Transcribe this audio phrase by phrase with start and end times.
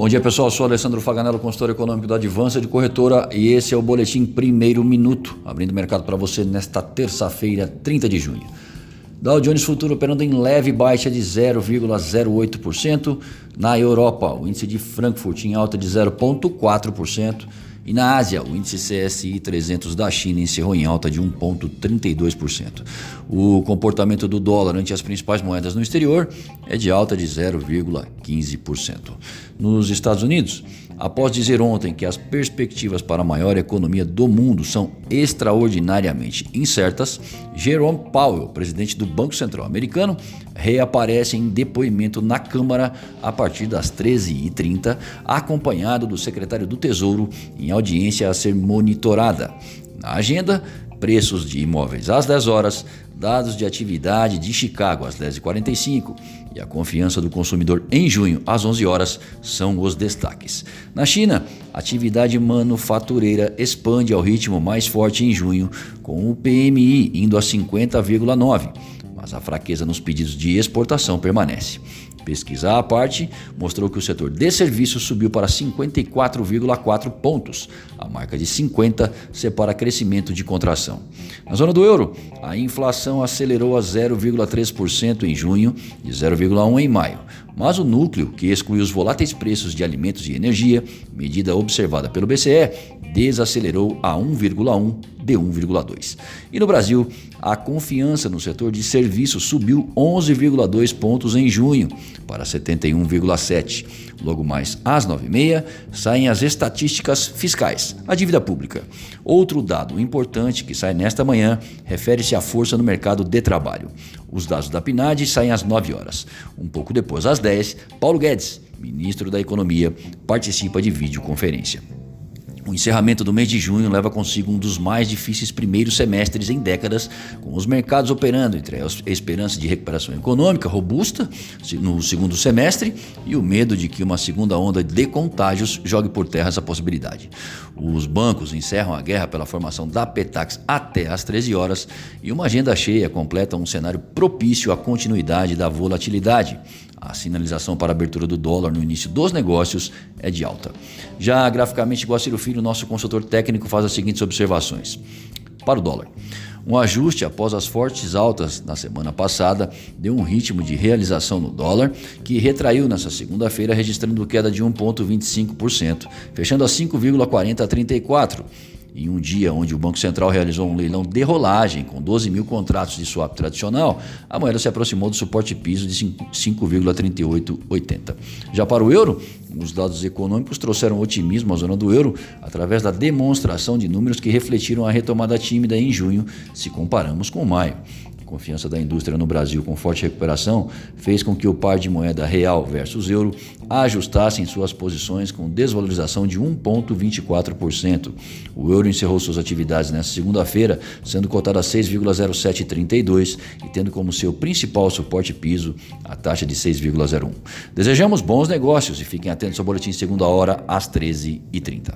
[0.00, 3.74] Bom dia pessoal, eu sou Alessandro Faganello, consultor econômico da Advança de Corretora e esse
[3.74, 8.46] é o Boletim Primeiro Minuto, abrindo o mercado para você nesta terça-feira, 30 de junho.
[9.20, 13.18] Dow Jones Futuro operando em leve baixa de 0,08%.
[13.58, 17.46] Na Europa, o índice de Frankfurt em alta de 0,4%.
[17.84, 22.82] E na Ásia, o índice CSI 300 da China encerrou em alta de 1,32%.
[23.28, 26.28] O comportamento do dólar ante as principais moedas no exterior
[26.66, 29.12] é de alta de 0,15%.
[29.58, 30.62] Nos Estados Unidos,
[31.00, 37.18] após dizer ontem que as perspectivas para a maior economia do mundo são extraordinariamente incertas,
[37.56, 40.14] Jerome Powell, presidente do Banco Central americano,
[40.54, 47.70] reaparece em depoimento na Câmara a partir das 13h30, acompanhado do secretário do Tesouro em
[47.70, 49.50] audiência a ser monitorada.
[49.98, 50.62] Na agenda,
[51.00, 52.84] preços de imóveis às 10 horas,
[53.16, 56.14] dados de atividade de Chicago às 10h45
[56.54, 60.64] e a confiança do consumidor em junho às 11 horas são os destaques.
[60.94, 65.70] Na China, a atividade manufatureira expande ao ritmo mais forte em junho,
[66.02, 68.72] com o PMI indo a 50,9,
[69.16, 71.80] mas a fraqueza nos pedidos de exportação permanece.
[72.24, 77.68] Pesquisa à parte mostrou que o setor de serviços subiu para 54,4 pontos.
[77.98, 81.02] A marca de 50 separa crescimento de contração.
[81.46, 87.18] Na zona do euro, a inflação acelerou a 0,3% em junho e 0,1% em maio.
[87.56, 92.26] Mas o núcleo, que exclui os voláteis preços de alimentos e energia, medida observada pelo
[92.26, 92.70] BCE,
[93.12, 96.16] desacelerou a 1,1 de 1,2.
[96.52, 97.06] E no Brasil,
[97.40, 101.88] a confiança no setor de serviços subiu 11,2 pontos em junho
[102.26, 103.86] para 71,7.
[104.22, 108.82] Logo mais às 9h30 saem as estatísticas fiscais, a dívida pública.
[109.24, 113.90] Outro dado importante que sai nesta manhã refere-se à força no mercado de trabalho.
[114.30, 116.26] Os dados da PNAD saem às 9 horas.
[116.56, 119.94] Um pouco depois, às 10, Paulo Guedes, ministro da Economia,
[120.26, 121.99] participa de videoconferência.
[122.70, 126.60] O encerramento do mês de junho leva consigo um dos mais difíceis primeiros semestres em
[126.60, 127.10] décadas,
[127.40, 131.28] com os mercados operando entre a esperança de recuperação econômica robusta
[131.80, 132.94] no segundo semestre
[133.26, 137.28] e o medo de que uma segunda onda de contágios jogue por terra essa possibilidade.
[137.74, 141.88] Os bancos encerram a guerra pela formação da Petax até às 13 horas
[142.22, 146.56] e uma agenda cheia completa um cenário propício à continuidade da volatilidade.
[147.00, 150.70] A sinalização para a abertura do dólar no início dos negócios é de alta.
[151.18, 154.98] Já graficamente, Guaciro Filho, nosso consultor técnico, faz as seguintes observações.
[155.64, 156.08] Para o dólar.
[156.66, 161.50] Um ajuste após as fortes altas na semana passada deu um ritmo de realização no
[161.50, 161.90] dólar
[162.22, 168.44] que retraiu nessa segunda-feira, registrando queda de 1,25%, fechando a 5,4034
[168.94, 172.44] em um dia onde o Banco Central realizou um leilão de rolagem com 12 mil
[172.44, 178.14] contratos de swap tradicional, a moeda se aproximou do suporte piso de 5,3880.
[178.52, 179.22] Já para o euro,
[179.56, 184.30] os dados econômicos trouxeram otimismo à zona do euro através da demonstração de números que
[184.30, 186.24] refletiram a retomada tímida em junho,
[186.54, 187.74] se comparamos com maio
[188.30, 192.24] confiança da indústria no Brasil com forte recuperação fez com que o par de moeda
[192.24, 193.34] real versus euro
[193.68, 198.12] ajustassem suas posições com desvalorização de 1,24%.
[198.54, 204.32] O euro encerrou suas atividades nesta segunda-feira, sendo cotado a 6,0732 e tendo como seu
[204.32, 205.74] principal suporte piso
[206.04, 207.32] a taxa de 6,01.
[207.74, 211.94] Desejamos bons negócios e fiquem atentos ao boletim segunda hora às 13h30.